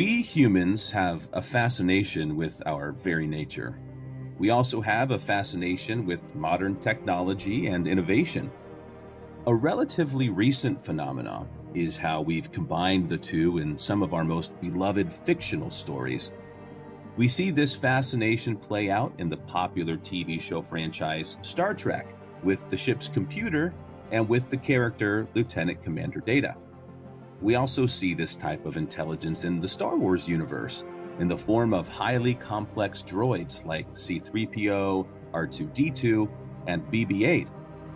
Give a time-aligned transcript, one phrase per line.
[0.00, 3.78] We humans have a fascination with our very nature.
[4.38, 8.50] We also have a fascination with modern technology and innovation.
[9.46, 14.58] A relatively recent phenomenon is how we've combined the two in some of our most
[14.62, 16.32] beloved fictional stories.
[17.18, 22.66] We see this fascination play out in the popular TV show franchise Star Trek with
[22.70, 23.74] the ship's computer
[24.12, 26.56] and with the character Lieutenant Commander Data.
[27.42, 30.84] We also see this type of intelligence in the Star Wars universe
[31.18, 36.30] in the form of highly complex droids like C3PO, R2D2,
[36.66, 37.50] and BB 8,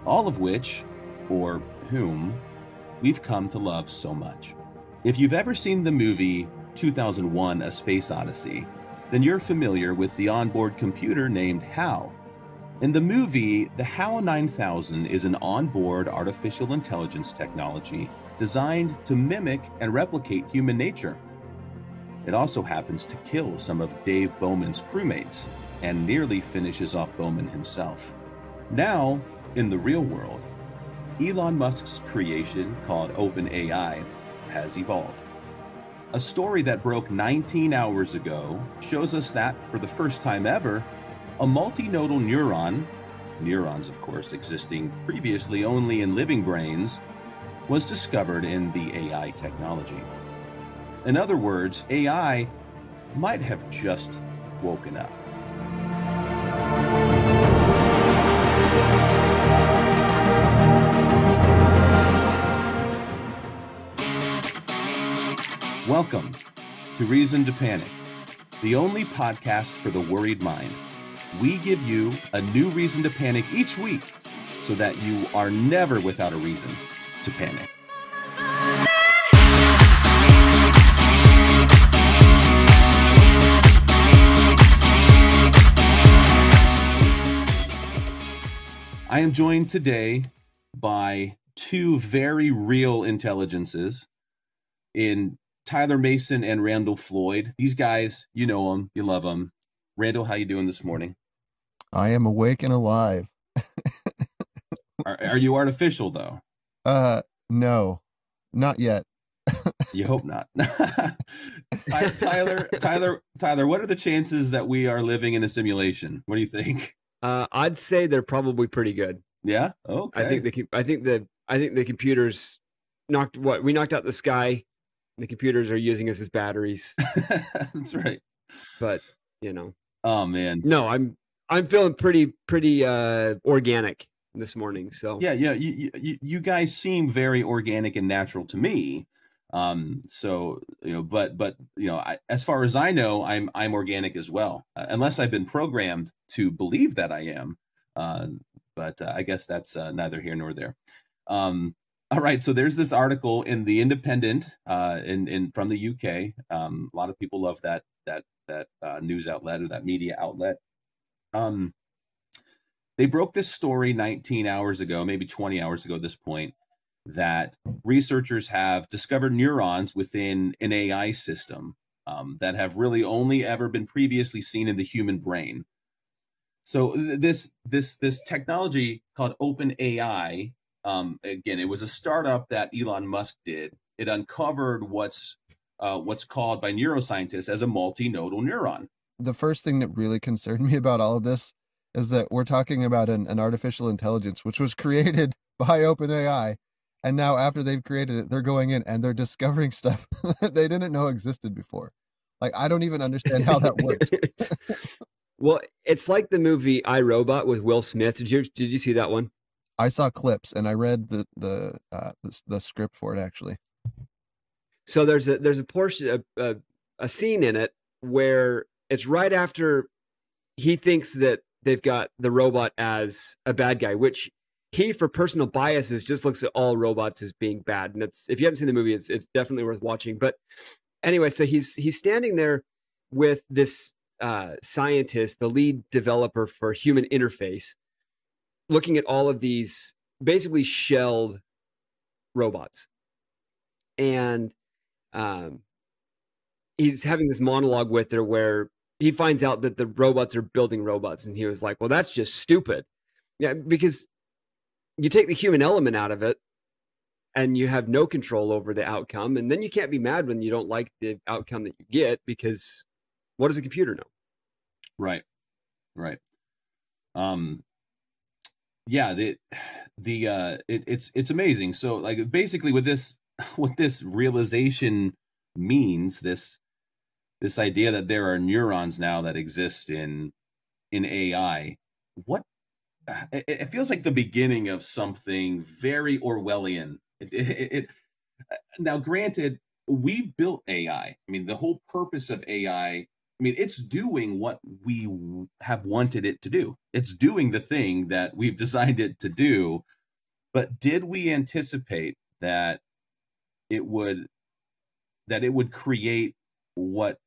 [0.07, 0.85] all of which,
[1.29, 2.39] or whom,
[3.03, 4.55] we've come to love so much.
[5.05, 8.67] If you've ever seen the movie 2001 A Space Odyssey,
[9.11, 12.13] then you're familiar with the onboard computer named HAL.
[12.81, 19.63] In the movie, the HAL 9000 is an onboard artificial intelligence technology designed to mimic
[19.81, 21.19] and replicate human nature.
[22.27, 25.49] It also happens to kill some of Dave Bowman's crewmates
[25.83, 28.15] and nearly finishes off Bowman himself.
[28.71, 29.21] Now,
[29.57, 30.41] in the real world,
[31.21, 34.05] Elon Musk's creation called OpenAI
[34.49, 35.23] has evolved.
[36.15, 40.85] A story that broke 19 hours ago shows us that, for the first time ever,
[41.41, 42.87] a multinodal neuron,
[43.41, 47.01] neurons of course existing previously only in living brains,
[47.69, 50.01] was discovered in the AI technology.
[51.07, 52.47] In other words, AI
[53.17, 54.23] might have just
[54.61, 55.11] woken up.
[65.89, 66.35] Welcome
[66.97, 67.91] to Reason to Panic,
[68.61, 70.73] the only podcast for the worried mind.
[71.41, 74.03] We give you a new reason to panic each week
[74.61, 76.71] so that you are never without a reason
[77.25, 77.71] to panic.
[89.09, 90.25] I am joined today
[90.77, 94.07] by two very real intelligences
[94.93, 97.53] in Tyler Mason and Randall Floyd.
[97.57, 99.53] These guys, you know them, you love them.
[99.97, 101.15] Randall, how you doing this morning?
[101.93, 103.29] I am awake and alive.
[105.07, 106.41] are, are you artificial though?
[106.85, 108.01] Uh, no,
[108.53, 109.05] not yet.
[109.93, 110.49] you hope not.
[112.19, 116.23] Tyler, Tyler, Tyler, what are the chances that we are living in a simulation?
[116.27, 116.95] What do you think?
[117.23, 119.23] Uh, I'd say they're probably pretty good.
[119.43, 119.73] Yeah.
[119.89, 120.23] Okay.
[120.23, 122.61] I think the I think the I think the computers
[123.09, 124.65] knocked what we knocked out the sky.
[125.19, 126.95] The computers are using us as batteries.
[127.75, 128.19] That's right.
[128.81, 129.01] But
[129.41, 129.75] you know.
[130.03, 130.63] Oh man.
[130.65, 131.17] No, I'm
[131.49, 134.91] I'm feeling pretty pretty uh organic this morning.
[134.91, 139.07] So yeah, yeah, you, you, you guys seem very organic and natural to me.
[139.53, 143.51] Um, so you know, but but you know, I, as far as I know, I'm
[143.55, 147.57] I'm organic as well, uh, unless I've been programmed to believe that I am.
[147.95, 148.27] Uh,
[148.75, 150.75] but uh, I guess that's uh, neither here nor there.
[151.29, 151.77] Um,
[152.11, 156.35] all right, so there's this article in the Independent, uh, in in from the UK.
[156.51, 160.17] Um, a lot of people love that that that uh, news outlet or that media
[160.19, 160.57] outlet.
[161.33, 161.75] Um,
[162.97, 166.55] they broke this story 19 hours ago, maybe 20 hours ago at this point,
[167.07, 171.75] that researchers have discovered neurons within an AI system
[172.07, 175.65] um, that have really only ever been previously seen in the human brain.
[176.63, 180.53] So this this this technology called OpenAI,
[180.85, 183.75] um, again, it was a startup that Elon Musk did.
[183.99, 185.37] It uncovered what's
[185.79, 188.87] uh, what's called by neuroscientists as a multinodal neuron.
[189.19, 191.53] The first thing that really concerned me about all of this
[191.95, 196.57] is that we're talking about an, an artificial intelligence which was created by OpenAI.
[197.03, 200.07] And now, after they've created it, they're going in and they're discovering stuff
[200.41, 201.93] that they didn't know existed before.
[202.41, 204.99] Like, I don't even understand how that works.
[205.39, 208.17] well, it's like the movie I Robot with Will Smith.
[208.17, 209.31] Did you did you see that one?
[209.79, 213.57] I saw clips and I read the the uh, the, the script for it actually.
[214.87, 216.57] So there's a there's a portion a, a,
[216.99, 219.89] a scene in it where it's right after
[220.57, 224.31] he thinks that they've got the robot as a bad guy, which
[224.73, 227.95] he, for personal biases, just looks at all robots as being bad.
[227.95, 230.19] And it's if you haven't seen the movie, it's it's definitely worth watching.
[230.19, 230.35] But
[231.03, 232.63] anyway, so he's he's standing there
[233.13, 237.75] with this uh, scientist, the lead developer for human interface,
[238.69, 241.41] looking at all of these basically shelled
[242.35, 242.89] robots,
[243.97, 244.53] and
[245.13, 245.61] um,
[246.79, 248.71] he's having this monologue with her where
[249.05, 252.15] he finds out that the robots are building robots and he was like well that's
[252.15, 252.87] just stupid.
[253.39, 254.09] Yeah because
[254.97, 256.39] you take the human element out of it
[257.35, 260.41] and you have no control over the outcome and then you can't be mad when
[260.41, 262.87] you don't like the outcome that you get because
[263.37, 264.05] what does a computer know?
[264.99, 265.23] Right
[265.95, 266.19] right.
[267.15, 267.63] Um
[268.87, 269.37] yeah the
[269.99, 271.75] the uh it, it's it's amazing.
[271.75, 273.19] So like basically with this
[273.57, 275.13] what this realization
[275.55, 276.59] means this
[277.41, 280.33] this idea that there are neurons now that exist in
[280.93, 281.77] in ai
[282.25, 282.43] what
[283.33, 287.91] it, it feels like the beginning of something very orwellian it, it,
[288.79, 293.07] now granted we've built ai i mean the whole purpose of ai
[293.41, 295.09] I mean, it's doing what we
[295.63, 296.77] have wanted it to do.
[296.93, 299.85] It's doing the thing that we've designed it to do.
[300.53, 302.81] But did we anticipate that
[303.71, 304.27] it would
[305.27, 306.35] that it would create
[306.75, 307.19] what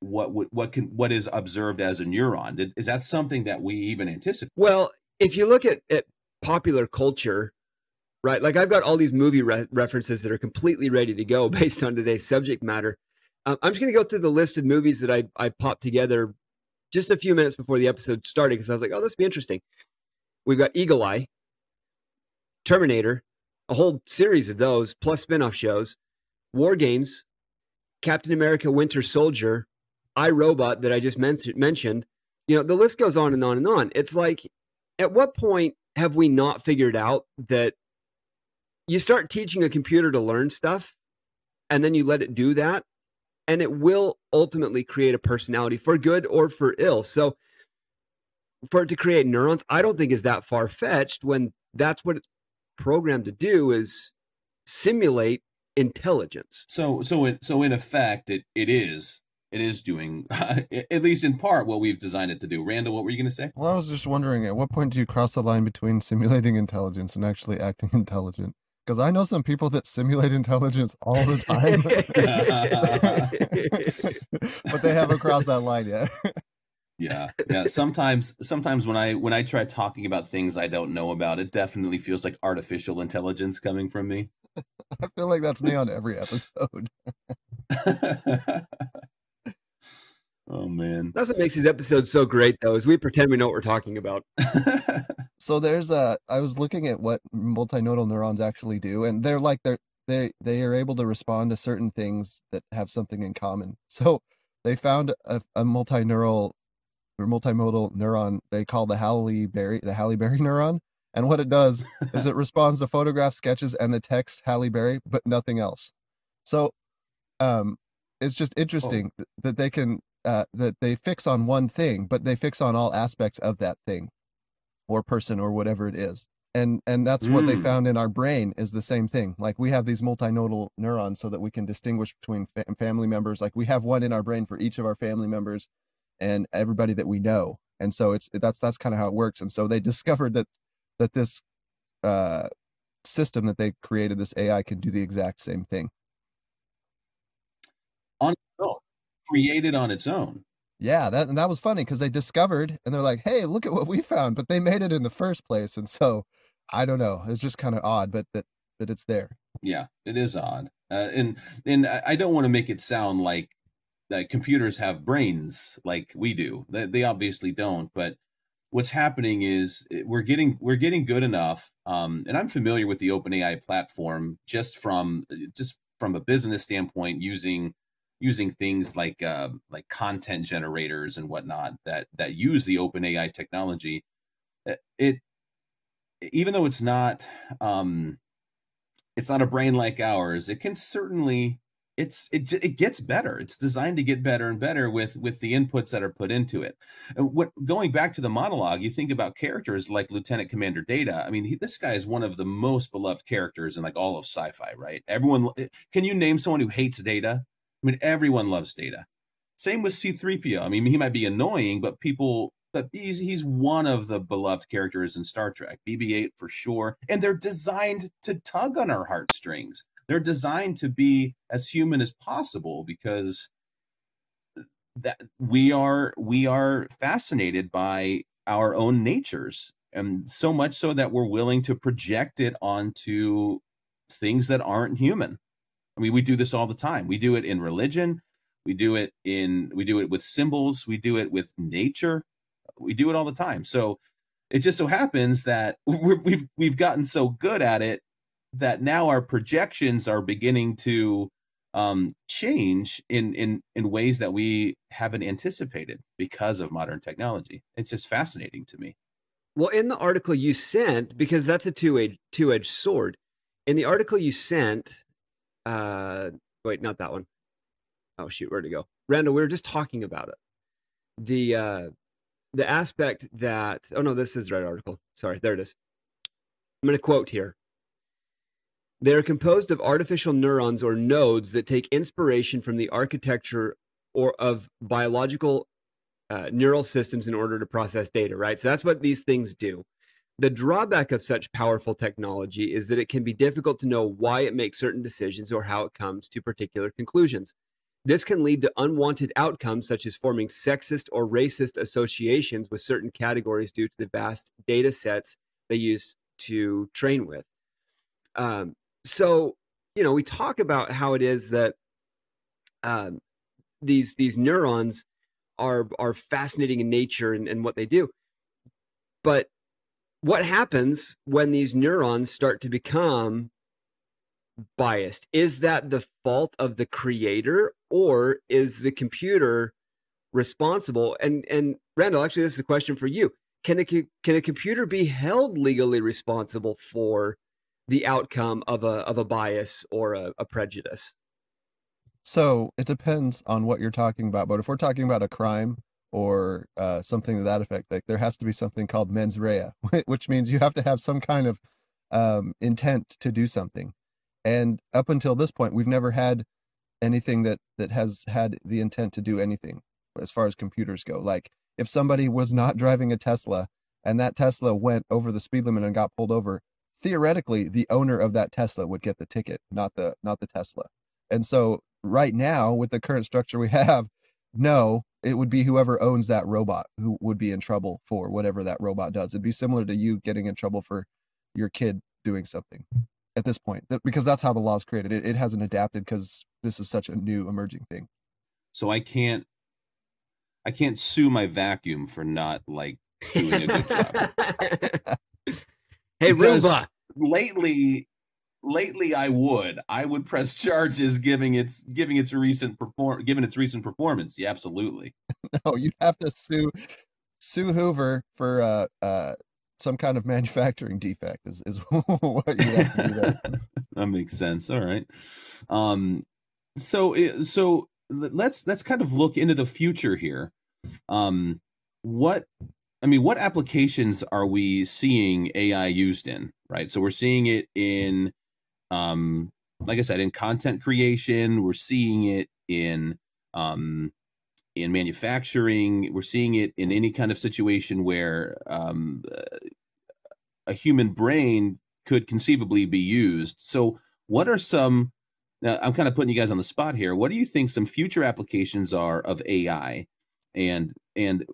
[0.00, 2.72] what what can what is observed as a neuron?
[2.76, 4.50] Is that something that we even anticipate?
[4.56, 6.06] Well, if you look at, at
[6.42, 7.52] popular culture,
[8.24, 8.42] right?
[8.42, 11.82] Like I've got all these movie re- references that are completely ready to go based
[11.82, 12.96] on today's subject matter.
[13.46, 15.82] Um, I'm just going to go through the list of movies that I, I popped
[15.82, 16.34] together
[16.92, 19.22] just a few minutes before the episode started because I was like, oh, this will
[19.22, 19.60] be interesting.
[20.44, 21.26] We've got Eagle Eye,
[22.64, 23.22] Terminator,
[23.68, 25.96] a whole series of those, plus spin-off shows,
[26.52, 27.24] War Games,
[28.02, 29.66] Captain America Winter Soldier,
[30.20, 32.04] I Robot that I just men- mentioned.
[32.46, 33.90] You know, the list goes on and on and on.
[33.94, 34.46] It's like,
[34.98, 37.72] at what point have we not figured out that
[38.86, 40.94] you start teaching a computer to learn stuff
[41.70, 42.84] and then you let it do that
[43.48, 47.02] and it will ultimately create a personality for good or for ill.
[47.02, 47.36] So
[48.70, 52.16] for it to create neurons, I don't think is that far fetched when that's what
[52.18, 52.28] it's
[52.76, 54.12] programmed to do is
[54.66, 55.42] simulate
[55.76, 56.66] intelligence.
[56.68, 59.22] So so in, so in effect it it is
[59.52, 60.26] it is doing
[60.90, 62.64] at least in part what we've designed it to do.
[62.64, 63.50] Randall, what were you going to say?
[63.54, 66.56] Well, I was just wondering at what point do you cross the line between simulating
[66.56, 68.54] intelligence and actually acting intelligent?
[68.90, 71.80] because I know some people that simulate intelligence all the time,
[74.72, 76.10] but they haven't crossed that line yet.
[76.98, 77.64] yeah, yeah.
[77.64, 81.52] Sometimes, sometimes when I when I try talking about things I don't know about, it
[81.52, 84.30] definitely feels like artificial intelligence coming from me.
[84.56, 86.90] I feel like that's me on every episode.
[90.50, 93.46] Oh man, that's what makes these episodes so great, though, is we pretend we know
[93.46, 94.24] what we're talking about.
[95.40, 99.60] So there's a I was looking at what multinodal neurons actually do and they're like
[99.64, 103.76] they're they they are able to respond to certain things that have something in common.
[103.88, 104.20] So
[104.62, 106.52] they found a, a multineural
[107.18, 110.80] or multimodal neuron they call the Halle Berry the Halle Berry neuron.
[111.14, 115.00] And what it does is it responds to photograph sketches and the text Halle Berry,
[115.06, 115.92] but nothing else.
[116.44, 116.70] So
[117.40, 117.76] um
[118.20, 118.60] it's just oh.
[118.60, 119.24] interesting oh.
[119.42, 122.94] that they can uh, that they fix on one thing, but they fix on all
[122.94, 124.10] aspects of that thing
[124.88, 126.26] or person or whatever it is.
[126.52, 127.32] And and that's mm.
[127.32, 127.62] what they mm.
[127.62, 129.36] found in our brain is the same thing.
[129.38, 133.40] Like we have these multinodal neurons so that we can distinguish between fa- family members.
[133.40, 135.68] Like we have one in our brain for each of our family members
[136.18, 137.58] and everybody that we know.
[137.78, 139.40] And so it's that's that's kind of how it works.
[139.40, 140.46] And so they discovered that
[140.98, 141.40] that this
[142.02, 142.48] uh
[143.04, 145.88] system that they created this ai can do the exact same thing.
[148.20, 148.74] On own
[149.30, 150.44] created on its own
[150.80, 153.72] yeah, that and that was funny because they discovered and they're like, "Hey, look at
[153.72, 156.24] what we found!" But they made it in the first place, and so
[156.72, 157.22] I don't know.
[157.28, 158.46] It's just kind of odd, but that
[158.78, 159.28] that it's there.
[159.62, 163.50] Yeah, it is odd, uh, and and I don't want to make it sound like
[164.08, 166.64] that computers have brains like we do.
[166.70, 168.16] They, they obviously don't, but
[168.70, 171.70] what's happening is eh, we're getting we're getting good enough.
[171.84, 177.20] Um, and I'm familiar with the OpenAI platform just from just from a business standpoint,
[177.20, 177.74] using
[178.20, 183.28] using things like uh, like content generators and whatnot that that use the open AI
[183.28, 184.04] technology,
[184.68, 185.20] uh, it
[186.32, 187.28] even though it's not
[187.60, 188.18] um,
[189.16, 191.60] it's not a brain like ours, it can certainly
[191.96, 193.38] it's it it gets better.
[193.38, 196.62] It's designed to get better and better with with the inputs that are put into
[196.62, 196.76] it.
[197.16, 201.24] And what going back to the monologue, you think about characters like Lieutenant Commander Data.
[201.26, 204.16] I mean, he, this guy is one of the most beloved characters in like all
[204.16, 205.02] of sci-fi, right?
[205.08, 207.42] Everyone, eh, can you name someone who hates Data?
[207.82, 209.04] I mean, everyone loves Data.
[209.56, 210.60] Same with C3PO.
[210.60, 214.68] I mean, he might be annoying, but people, but he's he's one of the beloved
[214.70, 215.78] characters in Star Trek.
[215.88, 219.86] BB-8 for sure, and they're designed to tug on our heartstrings.
[220.08, 223.50] They're designed to be as human as possible because
[224.96, 231.12] that we are we are fascinated by our own natures and so much so that
[231.12, 233.58] we're willing to project it onto
[234.10, 235.38] things that aren't human
[235.96, 237.06] I mean, we do this all the time.
[237.06, 238.20] We do it in religion.
[238.64, 240.84] We do it in we do it with symbols.
[240.86, 242.22] We do it with nature.
[242.78, 243.64] We do it all the time.
[243.64, 243.98] So
[244.50, 248.00] it just so happens that we have we've, we've gotten so good at it
[248.52, 251.28] that now our projections are beginning to
[251.72, 257.62] um, change in in in ways that we haven't anticipated because of modern technology.
[257.76, 258.96] It's just fascinating to me.
[259.56, 263.16] Well, in the article you sent, because that's a two edged two edged sword.
[263.66, 265.04] In the article you sent,
[265.66, 266.30] uh,
[266.64, 267.26] wait, not that one.
[268.18, 268.86] Oh shoot, where to go?
[269.08, 270.34] Randall, we were just talking about it.
[271.18, 271.88] The uh,
[272.52, 274.98] the aspect that oh no, this is the right article.
[275.14, 275.74] Sorry, there it is.
[276.82, 277.56] I'm going to quote here.
[279.02, 283.76] They are composed of artificial neurons or nodes that take inspiration from the architecture
[284.12, 285.66] or of biological
[286.28, 288.58] uh, neural systems in order to process data, right?
[288.58, 289.84] So that's what these things do.
[290.40, 294.40] The drawback of such powerful technology is that it can be difficult to know why
[294.40, 297.52] it makes certain decisions or how it comes to particular conclusions.
[298.06, 303.10] This can lead to unwanted outcomes such as forming sexist or racist associations with certain
[303.10, 305.36] categories due to the vast data sets
[305.68, 307.44] they use to train with.
[308.34, 308.72] Um,
[309.04, 309.56] so
[309.94, 311.74] you know we talk about how it is that
[312.82, 313.18] um,
[313.82, 315.04] these these neurons
[315.58, 318.08] are are fascinating in nature and, and what they do
[319.22, 319.48] but
[320.20, 323.50] what happens when these neurons start to become
[324.76, 329.72] biased is that the fault of the creator or is the computer
[330.32, 333.32] responsible and and randall actually this is a question for you
[333.64, 337.36] can a can a computer be held legally responsible for
[337.90, 341.12] the outcome of a of a bias or a, a prejudice.
[342.22, 344.46] So it depends on what you're talking about.
[344.48, 345.78] But if we're talking about a crime
[346.12, 349.70] or uh, something to that effect, like there has to be something called mens rea,
[350.06, 351.60] which means you have to have some kind of
[352.10, 353.92] um, intent to do something.
[354.44, 356.44] And up until this point, we've never had
[357.02, 359.82] anything that that has had the intent to do anything
[360.20, 361.18] as far as computers go.
[361.18, 363.68] Like if somebody was not driving a Tesla
[364.04, 366.60] and that Tesla went over the speed limit and got pulled over,
[367.02, 370.84] theoretically the owner of that Tesla would get the ticket, not the not the Tesla.
[371.30, 374.08] And so right now with the current structure we have,
[374.52, 378.64] no, it would be whoever owns that robot who would be in trouble for whatever
[378.64, 379.34] that robot does.
[379.34, 381.04] It'd be similar to you getting in trouble for
[381.54, 382.84] your kid doing something
[383.36, 385.12] at this point because that's how the law is created.
[385.12, 388.08] It, it hasn't adapted because this is such a new emerging thing.
[388.72, 389.44] So I can't
[390.66, 392.98] I can't sue my vacuum for not like
[393.34, 395.16] doing a good job.
[396.20, 398.06] Hey, robot, Lately,
[398.62, 399.78] lately I would.
[399.88, 404.38] I would press charges giving its giving its recent perform given its recent performance.
[404.38, 405.14] Yeah, absolutely.
[405.64, 406.70] no, you'd have to sue
[407.38, 409.34] sue Hoover for uh uh
[409.78, 412.04] some kind of manufacturing defect is, is what
[412.58, 413.60] you have to do there.
[413.92, 414.70] that makes sense.
[414.70, 415.06] All right.
[415.68, 416.22] Um
[416.76, 420.52] so eh, so let's let's kind of look into the future here.
[421.08, 421.60] Um
[422.02, 422.44] what
[423.02, 426.52] I mean, what applications are we seeing AI used in?
[426.68, 426.90] Right.
[426.90, 428.32] So we're seeing it in,
[428.90, 431.62] um, like I said, in content creation.
[431.62, 433.18] We're seeing it in,
[433.54, 434.12] um,
[434.74, 436.12] in manufacturing.
[436.12, 439.22] We're seeing it in any kind of situation where um,
[440.66, 443.60] a human brain could conceivably be used.
[443.60, 445.12] So, what are some?
[445.62, 447.14] Now, I'm kind of putting you guys on the spot here.
[447.14, 450.06] What do you think some future applications are of AI?
[450.54, 451.44] And and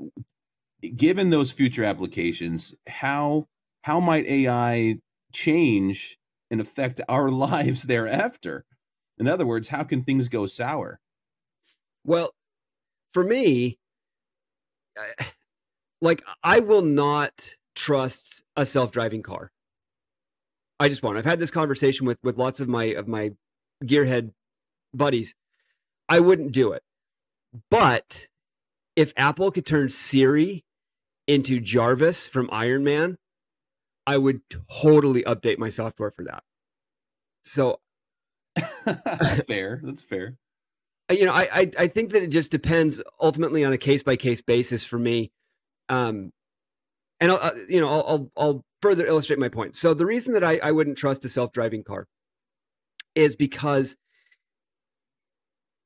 [0.94, 3.48] given those future applications, how
[3.82, 4.98] how might AI
[5.32, 6.18] change
[6.50, 8.64] and affect our lives thereafter?
[9.18, 11.00] In other words, how can things go sour?
[12.04, 12.32] Well,
[13.12, 13.78] for me,
[16.00, 19.50] like I will not trust a self-driving car.
[20.78, 21.16] I just won't.
[21.16, 23.30] I've had this conversation with with lots of my of my
[23.84, 24.32] gearhead
[24.92, 25.34] buddies.
[26.08, 26.82] I wouldn't do it.
[27.70, 28.28] But
[28.94, 30.64] if Apple could turn Siri
[31.26, 33.16] into Jarvis from Iron Man,
[34.06, 34.40] I would
[34.82, 36.42] totally update my software for that.
[37.42, 37.80] So
[39.46, 39.80] fair.
[39.82, 40.36] That's fair.
[41.10, 44.16] You know, I, I, I think that it just depends ultimately on a case by
[44.16, 45.30] case basis for me.
[45.88, 46.32] Um,
[47.20, 49.76] and I'll, uh, you know, I'll, I'll, I'll further illustrate my point.
[49.76, 52.06] So the reason that I, I wouldn't trust a self driving car
[53.14, 53.96] is because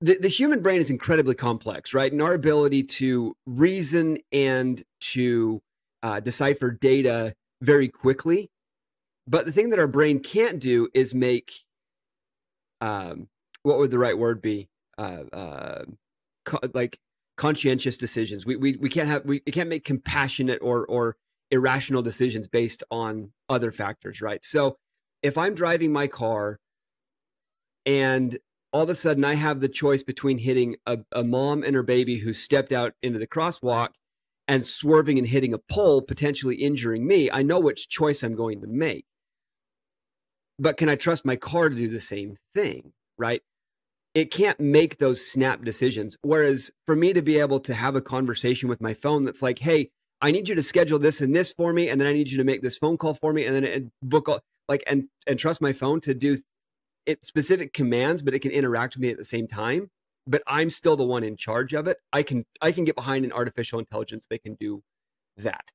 [0.00, 2.10] the, the human brain is incredibly complex, right?
[2.10, 5.60] And our ability to reason and to
[6.02, 8.50] uh, decipher data very quickly.
[9.26, 11.52] But the thing that our brain can't do is make,
[12.80, 13.28] um,
[13.62, 14.68] what would the right word be?
[14.98, 15.84] Uh, uh,
[16.44, 16.98] co- like
[17.36, 18.44] conscientious decisions.
[18.44, 21.16] We, we, we can't have, we, we can't make compassionate or, or
[21.50, 24.42] irrational decisions based on other factors, right?
[24.44, 24.76] So
[25.22, 26.58] if I'm driving my car
[27.86, 28.38] and
[28.72, 31.82] all of a sudden I have the choice between hitting a, a mom and her
[31.82, 33.90] baby who stepped out into the crosswalk
[34.50, 37.30] and swerving and hitting a pole, potentially injuring me.
[37.33, 39.07] I know which choice I'm going to make.
[40.61, 42.92] but can I trust my car to do the same thing?
[43.19, 43.42] Right.
[44.14, 46.16] It can't make those snap decisions.
[46.23, 49.61] Whereas for me to be able to have a conversation with my phone that's like,
[49.61, 49.90] hey,
[50.23, 52.38] I need you to schedule this and this for me, and then I need you
[52.38, 55.62] to make this phone call for me, and then book all, like and and trust
[55.62, 56.38] my phone to do
[57.07, 59.90] it specific commands, but it can interact with me at the same time.
[60.30, 61.99] But I'm still the one in charge of it.
[62.12, 64.26] I can I can get behind an artificial intelligence.
[64.30, 64.82] They can do
[65.37, 65.70] that.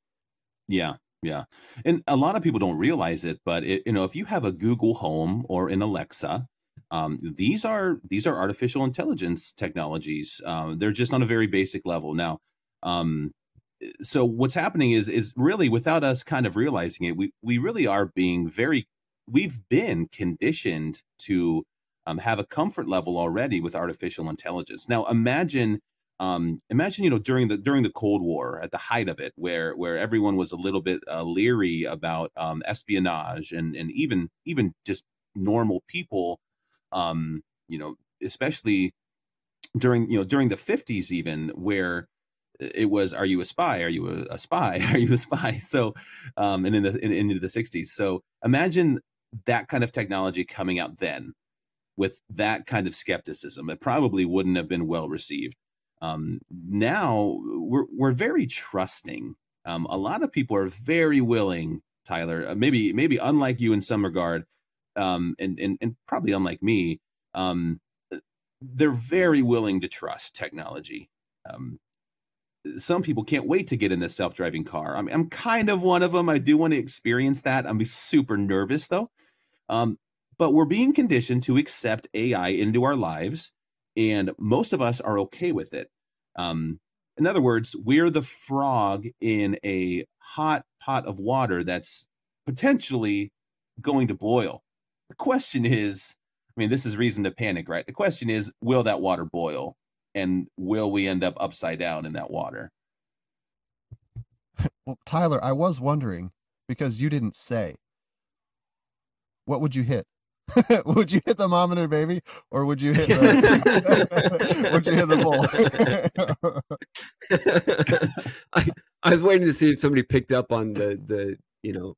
[0.67, 1.43] Yeah, yeah,
[1.83, 4.45] and a lot of people don't realize it, but it, you know, if you have
[4.45, 6.47] a Google Home or an Alexa,
[6.89, 10.41] um, these are these are artificial intelligence technologies.
[10.45, 12.39] Um, they're just on a very basic level now.
[12.81, 13.31] Um,
[14.01, 17.85] so what's happening is is really without us kind of realizing it we we really
[17.85, 18.87] are being very
[19.29, 21.63] we've been conditioned to
[22.05, 24.87] um, have a comfort level already with artificial intelligence.
[24.87, 25.79] Now imagine
[26.19, 29.33] um, imagine you know during the during the cold war at the height of it
[29.35, 34.29] where where everyone was a little bit uh, leery about um, espionage and and even
[34.45, 35.03] even just
[35.35, 36.39] normal people
[36.91, 38.93] um, you know especially
[39.77, 42.07] during you know during the 50s even where
[42.59, 43.83] it was are you a spy?
[43.83, 44.79] Are you a, a spy?
[44.93, 45.51] Are you a spy?
[45.51, 45.93] So
[46.37, 49.01] um and in the in, into the 60s so imagine
[49.45, 51.33] that kind of technology coming out then
[51.97, 55.55] with that kind of skepticism it probably wouldn't have been well received
[56.01, 59.35] um now we're we're very trusting
[59.65, 63.81] um a lot of people are very willing tyler uh, maybe maybe unlike you in
[63.81, 64.43] some regard
[64.95, 66.99] um and and, and probably unlike me
[67.33, 67.79] um
[68.61, 71.09] they're very willing to trust technology
[71.49, 71.79] um,
[72.77, 74.97] some people can't wait to get in a self-driving car.
[74.97, 76.29] I mean, I'm kind of one of them.
[76.29, 77.67] I do want to experience that.
[77.67, 79.11] I'm super nervous though.
[79.69, 79.97] Um,
[80.37, 83.53] but we're being conditioned to accept AI into our lives,
[83.95, 85.89] and most of us are okay with it.
[86.35, 86.79] Um,
[87.17, 92.07] in other words, we're the frog in a hot pot of water that's
[92.45, 93.31] potentially
[93.81, 94.61] going to boil.
[95.09, 96.15] The question is,
[96.49, 97.85] I mean, this is reason to panic, right?
[97.85, 99.75] The question is, will that water boil?
[100.15, 102.71] and will we end up upside down in that water?
[104.85, 106.31] Well, Tyler, I was wondering
[106.67, 107.75] because you didn't say.
[109.45, 110.05] What would you hit?
[110.85, 114.93] would you hit the mom and her baby, or would you hit the would you
[114.93, 115.45] hit the bull?
[118.53, 118.67] I,
[119.03, 121.95] I was waiting to see if somebody picked up on the the you know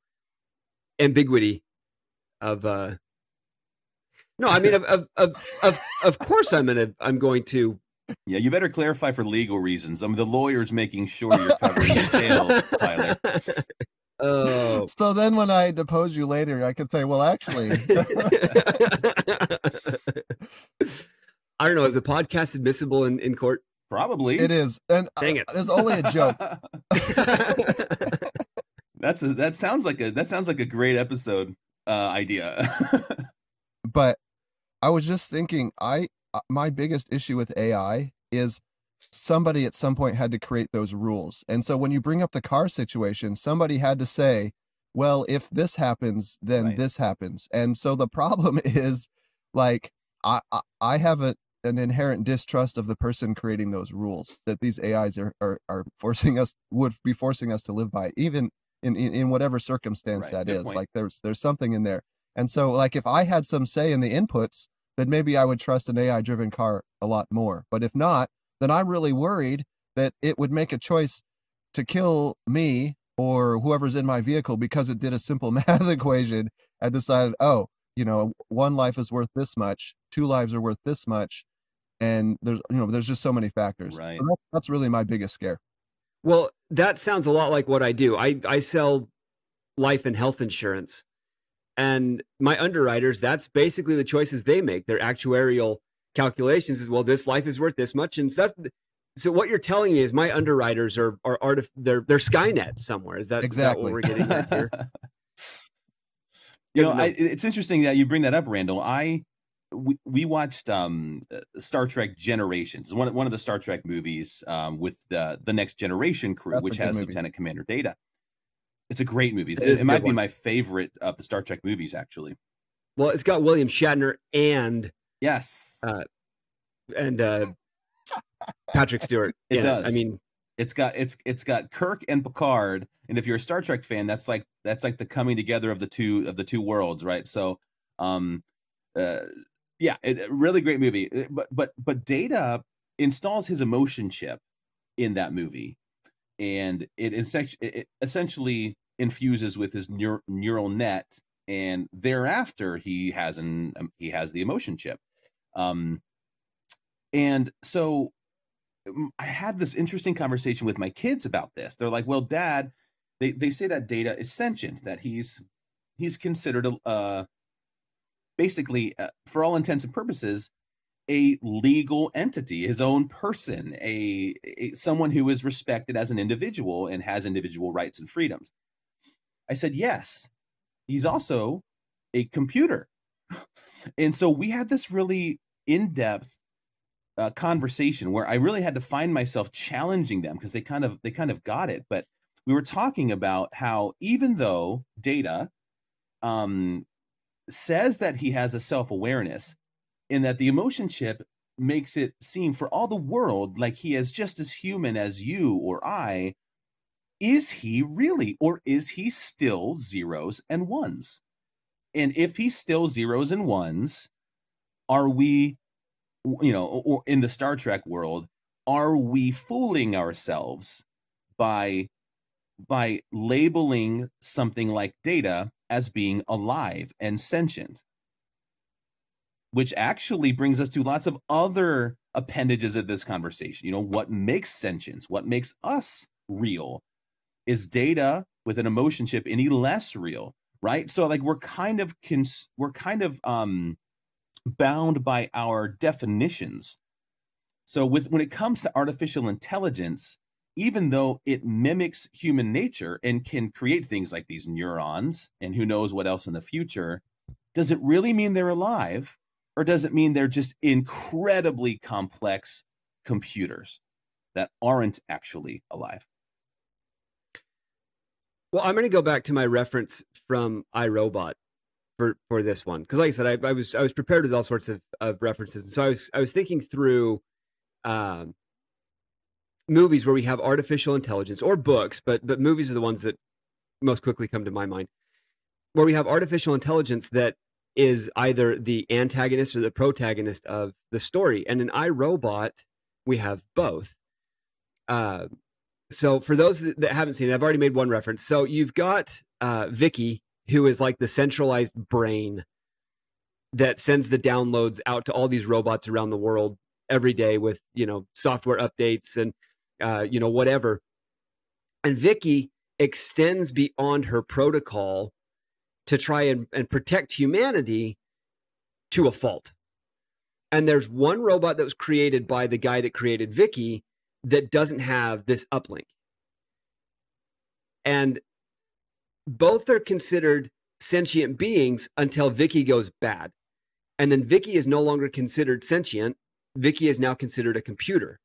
[1.00, 1.64] ambiguity
[2.42, 2.96] of uh
[4.40, 7.80] no i mean of of of of, of course i'm gonna i'm going to
[8.26, 10.02] yeah, you better clarify for legal reasons.
[10.02, 13.16] I'm the lawyer's making sure you're covering your tail, Tyler.
[14.20, 14.67] Oh.
[14.88, 17.72] So then when I depose you later, I could say, well, actually.
[21.60, 21.86] I don't know.
[21.86, 23.64] Is the podcast admissible in, in court?
[23.90, 24.40] Probably.
[24.40, 24.80] It is.
[24.90, 25.46] And uh, Dang it.
[25.54, 26.36] it's only a joke.
[29.00, 32.60] That's a, that sounds like a that sounds like a great episode uh, idea.
[33.86, 34.18] but
[34.82, 38.60] I was just thinking, I uh, my biggest issue with AI is
[39.12, 41.46] somebody at some point had to create those rules.
[41.48, 44.52] And so when you bring up the car situation, somebody had to say,
[44.98, 46.78] well, if this happens, then right.
[46.78, 47.48] this happens.
[47.54, 49.08] And so the problem is
[49.54, 49.92] like
[50.24, 50.40] I
[50.82, 55.20] I have a an inherent distrust of the person creating those rules that these AIs
[55.20, 58.50] are are, are forcing us would be forcing us to live by, even
[58.82, 60.32] in in, in whatever circumstance right.
[60.32, 60.64] that Good is.
[60.64, 60.76] Point.
[60.76, 62.02] Like there's there's something in there.
[62.36, 65.60] And so like if I had some say in the inputs, then maybe I would
[65.60, 67.66] trust an AI driven car a lot more.
[67.70, 68.30] But if not,
[68.60, 69.64] then I'm really worried
[69.96, 71.22] that it would make a choice
[71.76, 76.50] to kill me or whoever's in my vehicle because it did a simple math equation
[76.80, 80.78] and decided, oh, you know, one life is worth this much, two lives are worth
[80.86, 81.44] this much,
[82.00, 83.98] and there's you know there's just so many factors.
[83.98, 84.20] Right.
[84.20, 85.58] So that's really my biggest scare.
[86.24, 88.16] Well, that sounds a lot like what I do.
[88.16, 89.10] I I sell
[89.78, 91.04] life and health insurance,
[91.76, 94.86] and my underwriters, that's basically the choices they make.
[94.86, 95.78] Their actuarial
[96.14, 98.70] calculations is well, this life is worth this much, and so that's
[99.18, 103.18] so what you're telling me is my underwriters are are artif- they're they're Skynet somewhere.
[103.18, 104.70] Is that exactly is that what we're getting at here?
[106.74, 108.80] you know, I, it's interesting that you bring that up, Randall.
[108.80, 109.24] I
[109.72, 114.44] we, we watched um, uh, Star Trek Generations, one one of the Star Trek movies
[114.48, 117.08] um, with the the Next Generation crew, That's which has movie.
[117.08, 117.96] Lieutenant Commander Data.
[118.90, 119.54] It's a great movie.
[119.54, 122.36] It, it, it might be my favorite of the Star Trek movies, actually.
[122.96, 126.04] Well, it's got William Shatner and yes, uh,
[126.96, 127.48] and uh,
[128.74, 129.36] Patrick Stewart.
[129.50, 129.86] It does.
[129.86, 130.20] I mean,
[130.58, 134.08] it's got it's it's got Kirk and Picard, and if you're a Star Trek fan,
[134.08, 137.28] that's like that's like the coming together of the two of the two worlds, right?
[137.28, 137.60] So,
[138.00, 138.44] um,
[138.96, 139.20] uh,
[139.80, 141.12] yeah, it, really great movie.
[141.12, 142.64] Uh, but but but Data
[142.98, 144.40] installs his emotion chip
[144.98, 145.78] in that movie,
[146.40, 147.14] and it,
[147.62, 154.10] it essentially infuses with his neur- neural net and thereafter he has an um, he
[154.10, 155.00] has the emotion chip
[155.56, 156.02] um
[157.14, 158.12] and so
[159.20, 162.72] i had this interesting conversation with my kids about this they're like well dad
[163.20, 165.44] they they say that data is sentient that he's
[165.98, 167.24] he's considered a uh
[168.38, 170.52] basically uh, for all intents and purposes
[171.10, 176.88] a legal entity his own person a, a someone who is respected as an individual
[176.88, 178.52] and has individual rights and freedoms
[179.50, 180.30] i said yes
[180.88, 181.62] he's also
[182.14, 182.88] a computer.
[183.98, 186.40] And so we had this really in depth
[187.18, 191.00] uh, conversation where I really had to find myself challenging them because they kind of
[191.04, 191.86] they kind of got it.
[191.90, 192.06] But
[192.46, 195.50] we were talking about how even though data
[196.22, 196.86] um,
[197.50, 199.56] says that he has a self awareness,
[200.10, 201.24] and that the emotion chip
[201.58, 205.56] makes it seem for all the world like he is just as human as you
[205.56, 206.34] or I,
[207.20, 211.22] is he really, or is he still zeros and ones?
[211.94, 214.10] And if he's still zeros and ones,
[214.88, 215.58] are we,
[216.42, 218.28] you know, or in the Star Trek world,
[218.66, 220.84] are we fooling ourselves
[221.38, 221.88] by
[222.68, 227.84] by labeling something like data as being alive and sentient?
[229.52, 233.66] Which actually brings us to lots of other appendages of this conversation.
[233.66, 235.10] You know, what makes sentience?
[235.10, 236.82] What makes us real?
[237.48, 241.94] is data with an emotion chip any less real right so like we're kind of
[242.08, 243.78] cons- we're kind of um
[244.48, 246.78] bound by our definitions.
[247.66, 250.20] So with when it comes to artificial intelligence
[250.58, 255.68] even though it mimics human nature and can create things like these neurons and who
[255.68, 257.04] knows what else in the future
[257.54, 259.18] does it really mean they're alive
[259.56, 262.64] or does it mean they're just incredibly complex
[263.06, 263.80] computers
[264.36, 266.06] that aren't actually alive?
[268.52, 271.34] Well, I'm going to go back to my reference from iRobot
[271.98, 274.34] for for this one because, like I said, I, I, was I was prepared with
[274.34, 277.22] all sorts of, of references, and so I was I was thinking through
[277.84, 278.36] um,
[279.68, 283.18] movies where we have artificial intelligence or books, but but movies are the ones that
[283.82, 284.88] most quickly come to my mind,
[285.74, 287.36] where we have artificial intelligence that
[287.76, 292.52] is either the antagonist or the protagonist of the story, and in iRobot
[293.06, 293.96] we have both.
[294.88, 295.28] Uh,
[295.90, 298.24] so for those that haven't seen it, I've already made one reference.
[298.24, 302.44] So you've got uh, VIKI, who is like the centralized brain
[303.54, 306.58] that sends the downloads out to all these robots around the world
[306.90, 309.34] every day with you know software updates and
[309.82, 310.82] uh, you know whatever.
[311.84, 315.12] And VIKI extends beyond her protocol
[315.86, 317.98] to try and, and protect humanity
[318.92, 319.54] to a fault.
[320.52, 323.84] And there's one robot that was created by the guy that created VIKI
[324.24, 325.88] that doesn't have this uplink.
[327.86, 328.20] And
[329.28, 333.32] both are considered sentient beings until VIKI goes bad.
[334.00, 336.18] And then VIKI is no longer considered sentient.
[336.58, 338.20] VIKI is now considered a computer.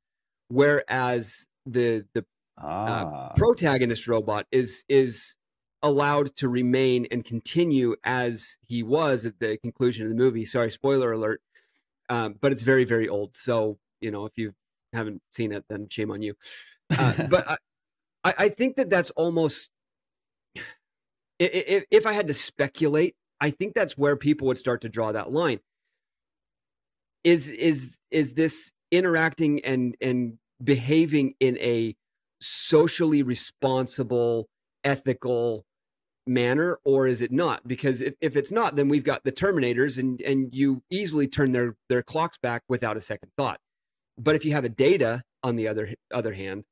[0.48, 2.24] Whereas the the
[2.58, 3.30] uh, ah.
[3.30, 5.36] uh, protagonist robot is is
[5.82, 10.44] allowed to remain and continue as he was at the conclusion of the movie.
[10.44, 11.40] Sorry, spoiler alert.
[12.08, 13.34] Um, but it's very, very old.
[13.34, 14.54] So, you know, if you've
[14.92, 16.34] haven't seen it, then shame on you.
[16.96, 17.58] Uh, but
[18.24, 19.70] I, I think that that's almost
[21.50, 25.12] if, if I had to speculate, I think that's where people would start to draw
[25.12, 25.60] that line.
[27.24, 31.96] Is is is this interacting and and behaving in a
[32.40, 34.48] socially responsible,
[34.84, 35.64] ethical
[36.26, 37.66] manner, or is it not?
[37.66, 41.52] Because if, if it's not, then we've got the Terminators, and and you easily turn
[41.52, 43.58] their their clocks back without a second thought.
[44.18, 46.64] But if you have a data on the other other hand,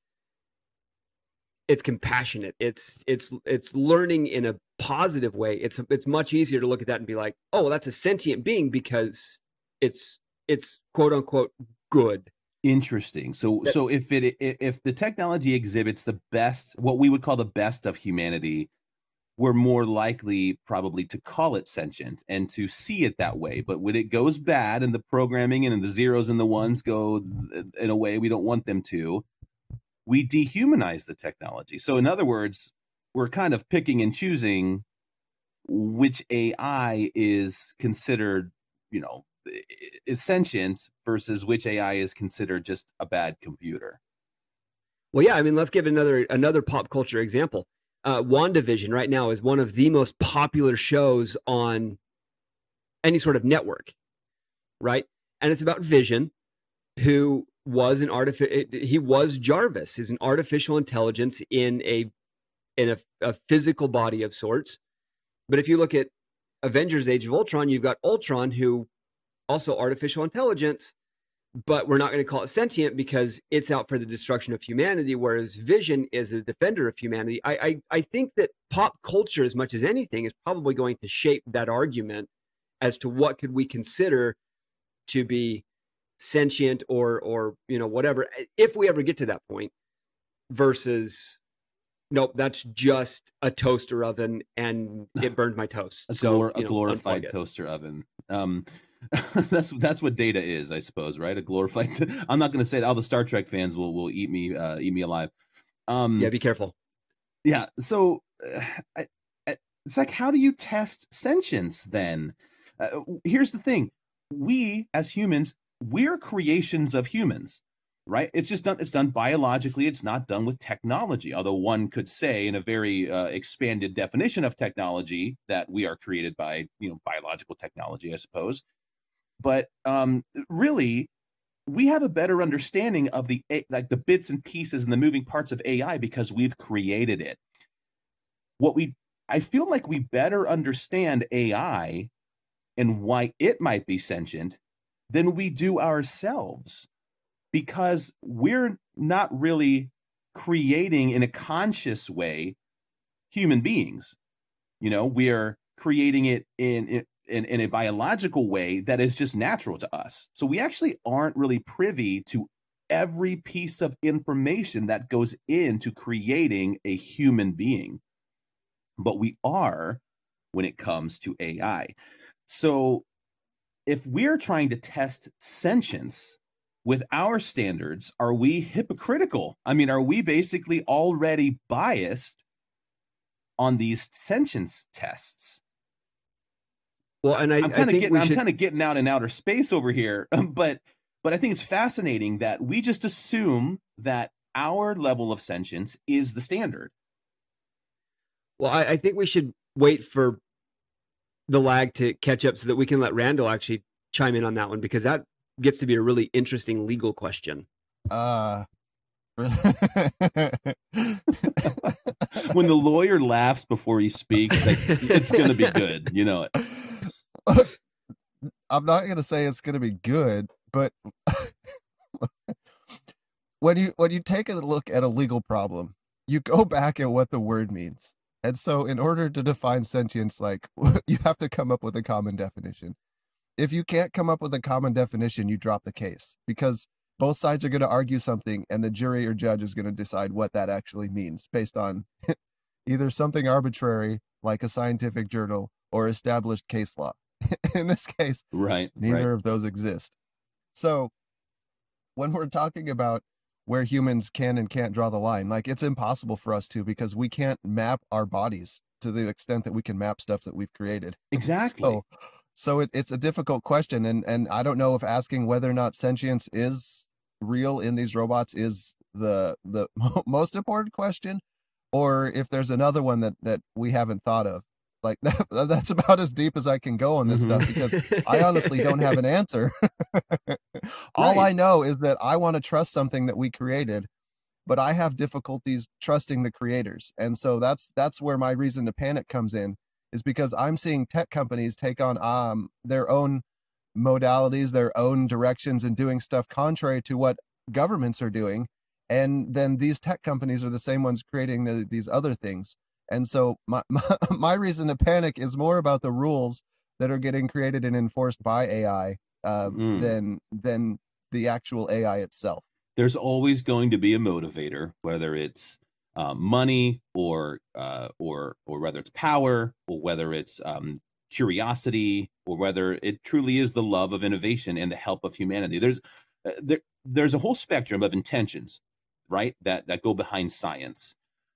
[1.70, 2.56] it's compassionate.
[2.58, 5.54] It's it's it's learning in a positive way.
[5.54, 7.92] It's it's much easier to look at that and be like, oh, well, that's a
[7.92, 9.38] sentient being because
[9.80, 11.52] it's it's quote unquote
[11.92, 12.28] good.
[12.64, 13.32] Interesting.
[13.34, 17.44] So so if it if the technology exhibits the best, what we would call the
[17.44, 18.68] best of humanity,
[19.36, 23.60] we're more likely probably to call it sentient and to see it that way.
[23.60, 27.22] But when it goes bad and the programming and the zeros and the ones go
[27.80, 29.24] in a way we don't want them to,
[30.10, 31.78] we dehumanize the technology.
[31.78, 32.72] So, in other words,
[33.14, 34.84] we're kind of picking and choosing
[35.68, 38.50] which AI is considered,
[38.90, 39.24] you know,
[40.06, 44.00] is sentient versus which AI is considered just a bad computer.
[45.12, 47.68] Well, yeah, I mean, let's give another another pop culture example
[48.04, 51.98] uh, WandaVision right now is one of the most popular shows on
[53.04, 53.94] any sort of network,
[54.80, 55.06] right?
[55.40, 56.30] And it's about Vision,
[56.98, 58.64] who was an artificial.
[58.72, 59.96] He was Jarvis.
[59.96, 62.10] He's an artificial intelligence in a
[62.76, 64.78] in a, a physical body of sorts.
[65.48, 66.08] But if you look at
[66.62, 68.88] Avengers Age of Ultron, you've got Ultron, who
[69.48, 70.94] also artificial intelligence,
[71.66, 74.62] but we're not going to call it sentient because it's out for the destruction of
[74.62, 77.40] humanity, whereas Vision is a defender of humanity.
[77.44, 81.08] I, I, I think that pop culture, as much as anything, is probably going to
[81.08, 82.28] shape that argument
[82.80, 84.36] as to what could we consider
[85.08, 85.64] to be
[86.20, 88.28] sentient or or you know whatever
[88.58, 89.72] if we ever get to that point
[90.50, 91.38] versus
[92.10, 96.10] nope that's just a toaster oven and it burned my toast.
[96.10, 98.04] A, so glor- you a glorified toaster oven.
[98.28, 98.66] Um
[99.10, 101.38] that's that's what data is i suppose right?
[101.38, 103.94] A glorified t- i'm not going to say that all the star trek fans will
[103.94, 105.30] will eat me uh eat me alive.
[105.88, 106.74] Um yeah be careful.
[107.44, 108.60] yeah so uh,
[108.98, 109.06] I,
[109.48, 109.54] I,
[109.86, 112.34] it's like how do you test sentience then?
[112.78, 113.90] Uh, here's the thing.
[114.30, 117.62] We as humans we're creations of humans
[118.10, 118.28] right?
[118.34, 119.86] It's just done it's done biologically.
[119.86, 124.44] It's not done with technology although one could say in a very uh, expanded definition
[124.44, 128.62] of technology that we are created by you know biological technology i suppose.
[129.40, 131.08] But um really
[131.66, 135.24] we have a better understanding of the like the bits and pieces and the moving
[135.24, 137.36] parts of ai because we've created it.
[138.58, 138.94] What we
[139.28, 142.08] i feel like we better understand ai
[142.76, 144.58] and why it might be sentient
[145.10, 146.86] than we do ourselves
[147.52, 149.90] because we're not really
[150.34, 152.54] creating in a conscious way
[153.32, 154.16] human beings.
[154.80, 159.78] You know we're creating it in, in in a biological way that is just natural
[159.78, 160.28] to us.
[160.32, 162.46] So we actually aren't really privy to
[162.88, 168.00] every piece of information that goes into creating a human being.
[168.98, 169.98] But we are
[170.52, 171.86] when it comes to ai
[172.50, 173.04] so
[173.90, 176.38] if we're trying to test sentience
[176.84, 179.58] with our standards, are we hypocritical?
[179.66, 182.44] I mean, are we basically already biased
[183.58, 185.62] on these sentience tests?
[187.22, 189.28] well and i, I'm kind of getting I'm should kind of getting out in outer
[189.28, 190.78] space over here, but
[191.22, 196.32] but I think it's fascinating that we just assume that our level of sentience is
[196.32, 196.92] the standard.
[198.58, 200.38] well I, I think we should wait for
[201.50, 203.82] the lag to catch up so that we can let randall actually
[204.12, 205.24] chime in on that one because that
[205.60, 207.66] gets to be a really interesting legal question
[208.10, 208.64] Uh
[212.52, 216.10] When the lawyer laughs before he speaks, like, it's going to be good.
[216.12, 217.78] You know it.
[218.70, 220.92] I'm not gonna say it's gonna be good, but
[223.60, 225.94] when you when you take a look at a legal problem,
[226.26, 228.14] you go back at what the word means.
[228.42, 230.68] And so in order to define sentience, like
[231.06, 232.96] you have to come up with a common definition.
[233.56, 236.86] If you can't come up with a common definition, you drop the case because
[237.18, 239.92] both sides are going to argue something and the jury or judge is going to
[239.92, 242.06] decide what that actually means based on
[242.86, 247.12] either something arbitrary like a scientific journal or established case law.
[247.74, 248.90] in this case, Right.
[248.96, 249.34] neither right.
[249.34, 250.12] of those exist.
[250.72, 251.10] So
[252.14, 253.22] when we're talking about
[253.70, 257.14] where humans can and can't draw the line, like it's impossible for us to because
[257.14, 260.72] we can't map our bodies to the extent that we can map stuff that we've
[260.72, 261.14] created.
[261.30, 261.88] Exactly.
[261.88, 262.02] So,
[262.52, 265.72] so it, it's a difficult question, and and I don't know if asking whether or
[265.72, 267.06] not sentience is
[267.40, 269.86] real in these robots is the the
[270.26, 271.38] most important question,
[271.92, 274.64] or if there's another one that that we haven't thought of.
[275.02, 277.94] Like that, that's about as deep as I can go on this stuff because
[278.26, 279.70] I honestly don't have an answer.
[281.14, 284.06] All I know is that I want to trust something that we created,
[284.66, 287.12] but I have difficulties trusting the creators.
[287.18, 289.76] And so that's that's where my reason to panic comes in
[290.12, 293.42] is because I'm seeing tech companies take on um their own
[293.96, 297.38] modalities, their own directions and doing stuff contrary to what
[297.72, 298.66] governments are doing.
[299.08, 302.76] And then these tech companies are the same ones creating the, these other things.
[303.10, 306.62] And so my, my my reason to panic is more about the rules
[306.98, 310.00] that are getting created and enforced by AI um, Mm.
[310.00, 310.98] than than
[311.32, 312.64] the actual AI itself.
[312.96, 315.78] there's always going to be a motivator, whether it's
[316.16, 320.98] um, money or uh, or or whether it's power or whether it's um,
[321.30, 325.78] curiosity or whether it truly is the love of innovation and the help of humanity.
[325.78, 326.00] There's
[326.44, 328.80] uh, there there's a whole spectrum of intentions,
[329.30, 329.56] right?
[329.62, 331.14] That that go behind science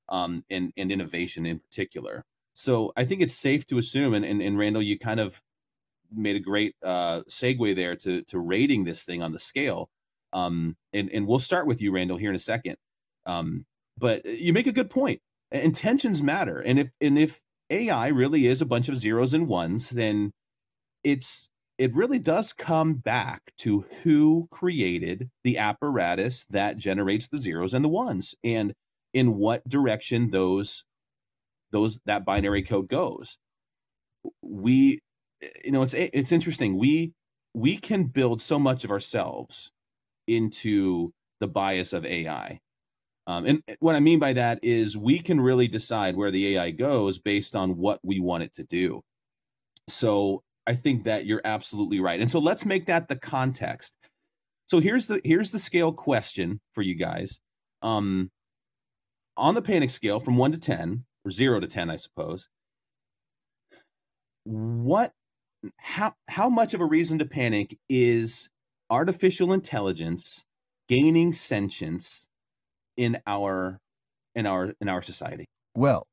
[0.08, 2.24] um, and and innovation in particular.
[2.52, 5.40] So I think it's safe to assume, and and, and Randall, you kind of
[6.12, 9.88] made a great uh, segue there to to rating this thing on the scale.
[10.32, 12.76] Um, and and we'll start with you, Randall, here in a second.
[13.26, 13.64] Um,
[13.98, 15.20] but you make a good point.
[15.50, 17.40] Intentions matter, and if and if
[17.70, 20.32] AI really is a bunch of zeros and ones, then
[21.02, 27.74] it's it really does come back to who created the apparatus that generates the zeros
[27.74, 28.74] and the ones, and
[29.14, 30.84] in what direction those
[31.72, 33.38] those that binary code goes.
[34.42, 35.00] We
[35.64, 36.78] you know it's it's interesting.
[36.78, 37.12] We
[37.54, 39.70] we can build so much of ourselves
[40.26, 42.58] into the bias of ai
[43.26, 46.70] um, and what i mean by that is we can really decide where the ai
[46.70, 49.02] goes based on what we want it to do.
[49.88, 52.20] So i think that you're absolutely right.
[52.20, 53.94] And so let's make that the context.
[54.66, 57.40] So here's the here's the scale question for you guys.
[57.82, 58.30] Um
[59.36, 62.48] on the panic scale from 1 to 10 or 0 to 10 i suppose
[64.44, 65.12] what
[65.78, 68.50] how how much of a reason to panic is
[68.90, 70.44] artificial intelligence
[70.88, 72.28] gaining sentience
[72.96, 73.80] in our
[74.34, 75.46] in our in our society?
[75.74, 76.06] Well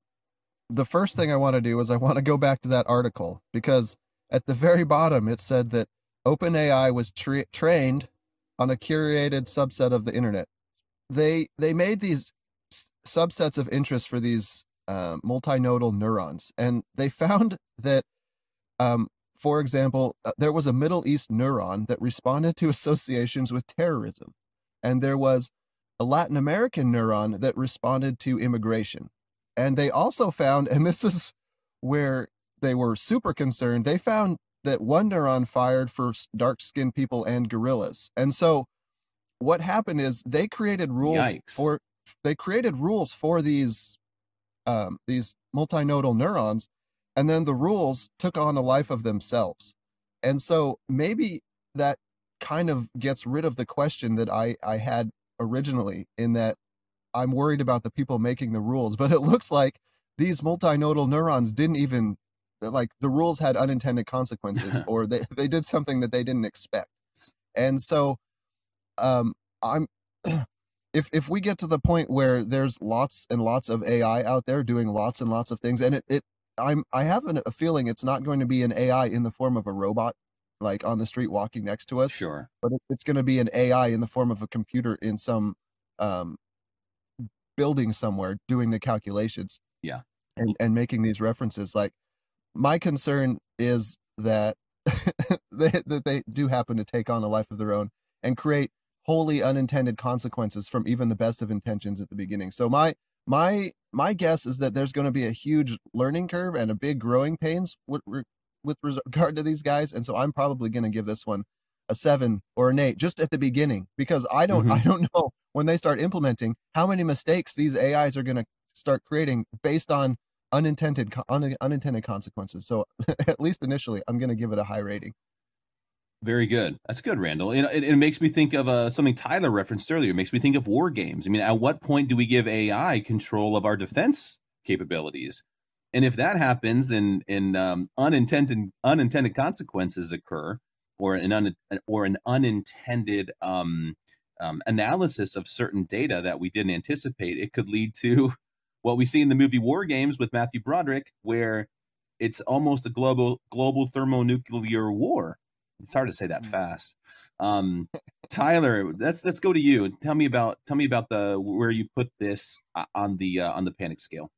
[0.69, 2.85] the first thing i want to do is i want to go back to that
[2.87, 3.97] article because
[4.31, 5.89] at the very bottom it said that
[6.25, 8.07] openai was tra- trained
[8.57, 10.47] on a curated subset of the internet.
[11.09, 12.31] They they made these
[13.05, 18.03] subsets of interest for these uh, multimodal neurons and they found that
[18.79, 19.07] um,
[19.41, 24.33] for example, uh, there was a Middle East neuron that responded to associations with terrorism,
[24.83, 25.49] and there was
[25.99, 29.09] a Latin American neuron that responded to immigration.
[29.57, 31.33] And they also found, and this is
[31.79, 32.27] where
[32.61, 37.49] they were super concerned, they found that one neuron fired for dark skinned people and
[37.49, 38.11] gorillas.
[38.15, 38.65] And so
[39.39, 41.55] what happened is they created rules Yikes.
[41.55, 41.79] for
[42.23, 43.97] they created rules for these
[44.65, 46.67] um, these multimodal neurons
[47.15, 49.73] and then the rules took on a life of themselves.
[50.23, 51.41] And so maybe
[51.75, 51.97] that
[52.39, 56.55] kind of gets rid of the question that i i had originally in that
[57.13, 59.77] i'm worried about the people making the rules but it looks like
[60.17, 62.17] these multimodal neurons didn't even
[62.61, 66.89] like the rules had unintended consequences or they, they did something that they didn't expect.
[67.55, 68.17] And so
[68.97, 69.33] um
[69.63, 69.87] i'm
[70.93, 74.45] if if we get to the point where there's lots and lots of ai out
[74.45, 76.23] there doing lots and lots of things and it, it
[76.57, 79.31] I'm I have an, a feeling it's not going to be an AI in the
[79.31, 80.15] form of a robot
[80.59, 82.11] like on the street walking next to us.
[82.11, 82.49] Sure.
[82.61, 85.17] But it, it's going to be an AI in the form of a computer in
[85.17, 85.55] some
[85.97, 86.37] um,
[87.57, 89.59] building somewhere doing the calculations.
[89.81, 90.01] Yeah.
[90.37, 91.91] And and making these references like
[92.53, 94.55] my concern is that
[95.51, 97.89] they, that they do happen to take on a life of their own
[98.23, 98.71] and create
[99.05, 102.51] wholly unintended consequences from even the best of intentions at the beginning.
[102.51, 102.93] So my
[103.27, 106.75] my my guess is that there's going to be a huge learning curve and a
[106.75, 108.01] big growing pains with
[108.63, 111.43] with regard to these guys, and so I'm probably going to give this one
[111.89, 114.71] a seven or an eight just at the beginning because I don't mm-hmm.
[114.71, 118.45] I don't know when they start implementing how many mistakes these AIs are going to
[118.73, 120.15] start creating based on
[120.51, 122.65] unintended un, unintended consequences.
[122.67, 122.85] So
[123.27, 125.13] at least initially, I'm going to give it a high rating.
[126.23, 126.77] Very good.
[126.87, 127.51] That's good, Randall.
[127.51, 130.11] It, it, it makes me think of uh, something Tyler referenced earlier.
[130.11, 131.25] It makes me think of war games.
[131.27, 135.43] I mean, at what point do we give AI control of our defense capabilities?
[135.93, 140.59] And if that happens and, and um, unintended unintended consequences occur,
[140.99, 141.55] or an un,
[141.87, 143.95] or an unintended um,
[144.39, 148.33] um, analysis of certain data that we didn't anticipate, it could lead to
[148.83, 151.67] what we see in the movie War Games with Matthew Broderick, where
[152.19, 155.37] it's almost a global global thermonuclear war
[155.81, 156.47] it's hard to say that mm.
[156.47, 156.95] fast.
[157.39, 157.87] Um,
[158.29, 161.71] Tyler, let's let's go to you and tell me about tell me about the where
[161.71, 164.29] you put this uh, on the uh, on the panic scale.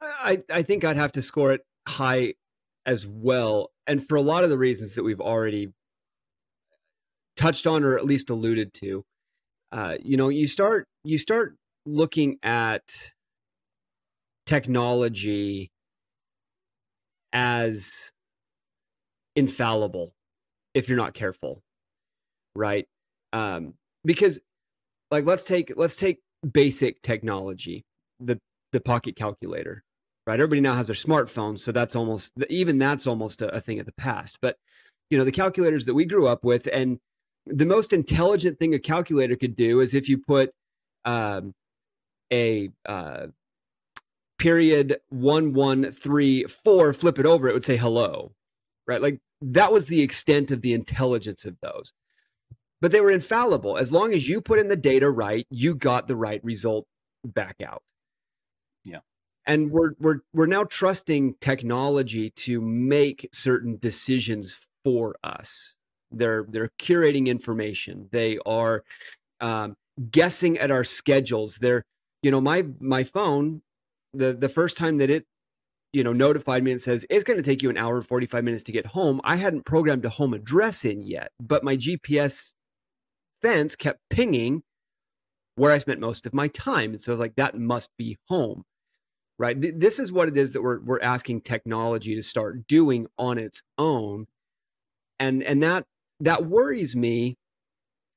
[0.00, 2.34] I I think I'd have to score it high
[2.84, 5.72] as well, and for a lot of the reasons that we've already
[7.36, 9.04] touched on or at least alluded to.
[9.70, 11.56] Uh, you know, you start you start
[11.86, 12.82] looking at
[14.44, 15.70] technology
[17.32, 18.10] as
[19.36, 20.12] infallible
[20.78, 21.62] if you're not careful
[22.54, 22.86] right?
[23.32, 24.40] Um because
[25.10, 26.20] like let's take let's take
[26.52, 27.84] basic technology
[28.20, 28.38] the
[28.72, 29.82] the pocket calculator
[30.26, 30.40] right?
[30.40, 33.86] Everybody now has their smartphones so that's almost even that's almost a, a thing of
[33.86, 34.38] the past.
[34.40, 34.56] But
[35.10, 36.98] you know the calculators that we grew up with and
[37.46, 40.52] the most intelligent thing a calculator could do is if you put
[41.04, 41.54] um,
[42.32, 43.28] a uh,
[44.38, 48.32] period one one three four flip it over it would say hello
[48.88, 49.02] right?
[49.02, 51.92] Like that was the extent of the intelligence of those.
[52.80, 53.76] But they were infallible.
[53.76, 56.86] As long as you put in the data right, you got the right result
[57.24, 57.82] back out.
[58.84, 59.00] Yeah.
[59.46, 65.74] And we're we're we're now trusting technology to make certain decisions for us.
[66.10, 68.08] They're they're curating information.
[68.12, 68.84] They are
[69.40, 69.76] um,
[70.10, 71.56] guessing at our schedules.
[71.56, 71.84] They're
[72.22, 73.62] you know my my phone
[74.14, 75.26] the the first time that it
[75.92, 78.44] you know, notified me and says it's going to take you an hour and 45
[78.44, 79.20] minutes to get home.
[79.24, 82.54] I hadn't programmed a home address in yet, but my GPS
[83.42, 84.62] fence kept pinging
[85.56, 86.90] where I spent most of my time.
[86.90, 88.64] And so I was like, that must be home.
[89.38, 89.60] right?
[89.60, 93.38] Th- this is what it is that we're we're asking technology to start doing on
[93.38, 94.26] its own,
[95.20, 95.84] and and that
[96.20, 97.36] that worries me,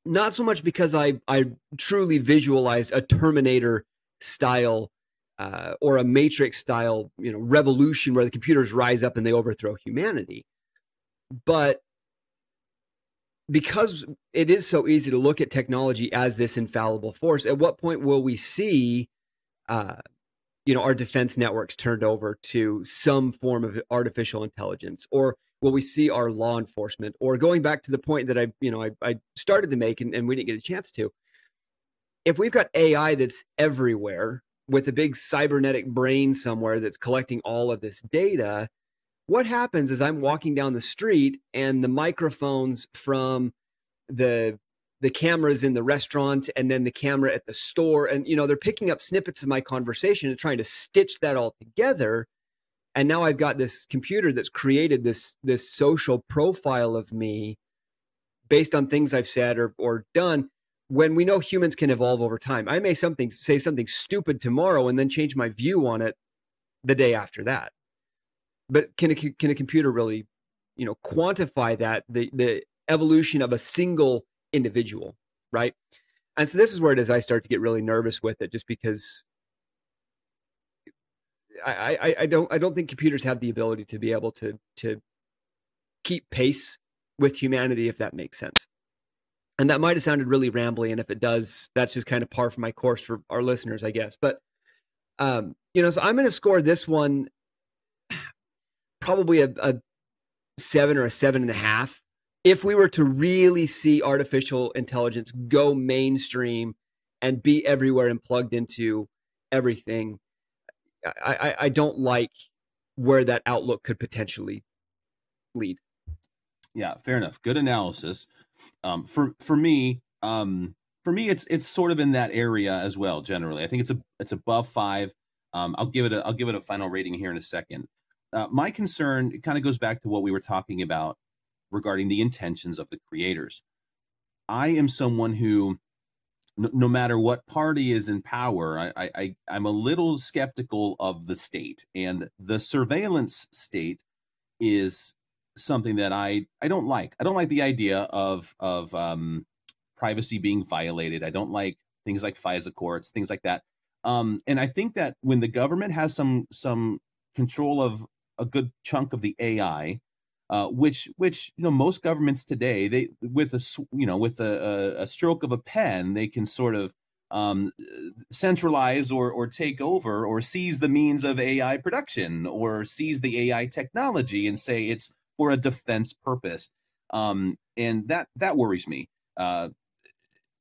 [0.05, 1.45] not so much because I I
[1.77, 3.85] truly visualize a Terminator
[4.21, 4.91] style
[5.41, 9.33] uh, or a Matrix style you know revolution where the computers rise up and they
[9.33, 10.45] overthrow humanity,
[11.45, 11.81] but
[13.49, 17.79] because it is so easy to look at technology as this infallible force, at what
[17.79, 19.09] point will we see,
[19.67, 19.95] uh,
[20.65, 25.71] you know, our defense networks turned over to some form of artificial intelligence, or will
[25.71, 28.83] we see our law enforcement, or going back to the point that I, you know,
[28.83, 31.11] I, I started to make and, and we didn't get a chance to.
[32.25, 37.71] If we've got AI that's everywhere with a big cybernetic brain somewhere that's collecting all
[37.71, 38.67] of this data,
[39.27, 43.53] what happens is I'm walking down the street and the microphones from
[44.09, 44.59] the
[44.99, 48.45] the cameras in the restaurant and then the camera at the store and you know
[48.45, 52.27] they're picking up snippets of my conversation and trying to stitch that all together.
[52.93, 57.57] And now I've got this computer that's created this this social profile of me
[58.49, 60.49] based on things I've said or or done
[60.91, 64.89] when we know humans can evolve over time I may something say something stupid tomorrow
[64.89, 66.17] and then change my view on it
[66.83, 67.71] the day after that
[68.69, 70.27] but can a, can a computer really
[70.75, 75.15] you know quantify that the the evolution of a single individual
[75.53, 75.73] right
[76.35, 78.51] and so this is where it is i start to get really nervous with it
[78.51, 79.23] just because
[81.63, 84.59] I, I, I don't I don't think computers have the ability to be able to
[84.77, 85.01] to
[86.03, 86.79] keep pace
[87.19, 88.67] with humanity if that makes sense.
[89.61, 92.31] And that might have sounded really rambly, and if it does, that's just kind of
[92.31, 94.17] par for my course for our listeners, I guess.
[94.19, 94.39] But
[95.19, 97.27] um, you know, so I'm going to score this one
[98.99, 99.75] probably a, a
[100.57, 102.01] seven or a seven and a half.
[102.43, 106.73] If we were to really see artificial intelligence go mainstream
[107.21, 109.09] and be everywhere and plugged into
[109.51, 110.17] everything,
[111.23, 112.31] I, I, I don't like
[112.95, 114.63] where that outlook could potentially
[115.53, 115.77] lead.
[116.73, 117.39] Yeah, fair enough.
[117.43, 118.25] Good analysis.
[118.83, 122.97] Um, for for me, um, for me, it's it's sort of in that area as
[122.97, 123.21] well.
[123.21, 125.13] Generally, I think it's a it's above five.
[125.53, 127.87] Um, I'll give it a I'll give it a final rating here in a second
[128.33, 131.17] uh, my concern it kind of goes back to what we were talking about
[131.71, 133.63] regarding the intentions of the creators.
[134.47, 135.79] I am someone who,
[136.57, 141.27] no, no matter what party is in power, I, I, I'm a little skeptical of
[141.27, 144.03] the state, and the surveillance state
[144.59, 145.15] is
[145.63, 147.15] something that I I don't like.
[147.19, 149.45] I don't like the idea of of um,
[149.97, 151.23] privacy being violated.
[151.23, 153.63] I don't like things like FISA courts, things like that.
[154.03, 156.99] Um, and I think that when the government has some some
[157.35, 158.05] control of
[158.39, 159.99] a good chunk of the AI,
[160.49, 164.95] uh, which which you know most governments today they with a you know with a,
[164.97, 166.93] a, stroke of a pen they can sort of
[167.31, 167.71] um,
[168.29, 173.49] centralize or or take over or seize the means of AI production or seize the
[173.49, 176.69] AI technology and say it's for a defense purpose,
[177.11, 179.07] um, and that that worries me.
[179.35, 179.69] Uh,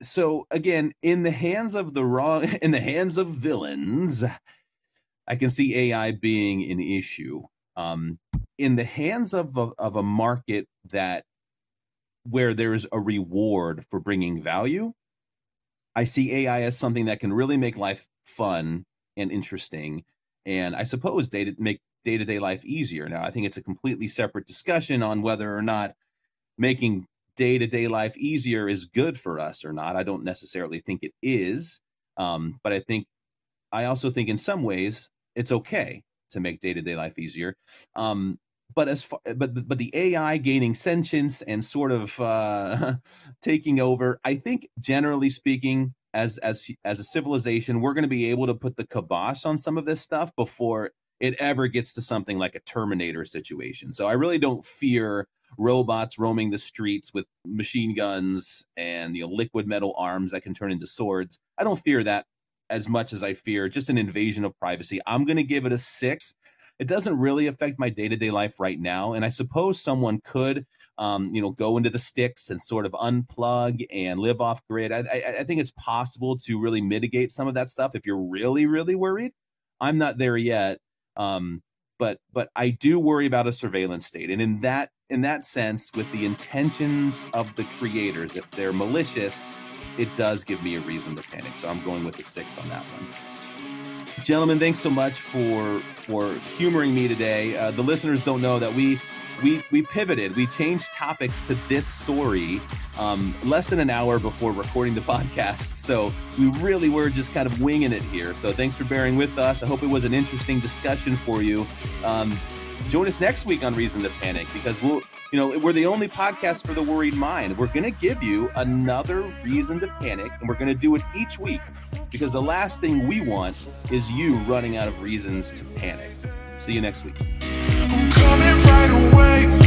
[0.01, 4.25] so again, in the hands of the wrong, in the hands of villains,
[5.29, 7.43] I can see AI being an issue.
[7.77, 8.19] Um,
[8.57, 11.25] in the hands of a, of a market that
[12.25, 14.93] where there's a reward for bringing value
[15.95, 18.85] i see ai as something that can really make life fun
[19.17, 20.05] and interesting.
[20.45, 24.47] And i suppose data make day-to-day life easier now i think it's a completely separate
[24.47, 25.93] discussion on whether or not
[26.59, 31.13] making day-to-day life easier is good for us or not i don't necessarily think it
[31.23, 31.81] is
[32.17, 33.07] um, but i think
[33.73, 37.57] i also think in some ways it's okay to make day to day life easier.
[37.95, 38.39] Um,
[38.75, 42.95] but as far, but but the AI gaining sentience and sort of uh,
[43.43, 48.31] taking over, I think generally speaking, as as as a civilization, we're going to be
[48.31, 52.01] able to put the kibosh on some of this stuff before it ever gets to
[52.01, 53.93] something like a Terminator situation.
[53.93, 59.33] So I really don't fear robots roaming the streets with machine guns and you know
[59.33, 61.39] liquid metal arms that can turn into swords.
[61.59, 62.25] I don't fear that
[62.71, 65.01] as much as I fear just an invasion of privacy.
[65.07, 66.35] I'm going to give it a six.
[66.79, 69.13] It doesn't really affect my day to day life right now.
[69.13, 70.65] And I suppose someone could,
[70.97, 74.93] um, you know, go into the sticks and sort of unplug and live off grid.
[74.93, 78.23] I, I, I think it's possible to really mitigate some of that stuff if you're
[78.23, 79.33] really, really worried.
[79.79, 80.79] I'm not there yet.
[81.21, 81.63] Um,
[81.99, 84.31] but but I do worry about a surveillance state.
[84.31, 89.49] And in that in that sense, with the intentions of the creators, if they're malicious,
[89.99, 91.57] it does give me a reason to panic.
[91.57, 93.07] So I'm going with the six on that one.
[94.23, 97.57] Gentlemen, thanks so much for for humoring me today.
[97.57, 98.99] Uh, the listeners don't know that we
[99.43, 100.37] we we pivoted.
[100.37, 102.61] We changed topics to this story
[102.99, 105.73] um, less than an hour before recording the podcast.
[105.73, 108.35] So we really were just kind of winging it here.
[108.35, 109.63] So thanks for bearing with us.
[109.63, 111.67] I hope it was an interesting discussion for you.
[112.05, 112.39] Um,
[112.89, 116.09] join us next week on Reason to Panic because we'll, you know, we're the only
[116.09, 117.57] podcast for the worried mind.
[117.57, 121.03] We're going to give you another reason to panic, and we're going to do it
[121.17, 121.61] each week
[122.11, 123.57] because the last thing we want
[123.93, 126.11] is you running out of reasons to panic.
[126.59, 127.60] See you next week.
[128.71, 129.60] Right away.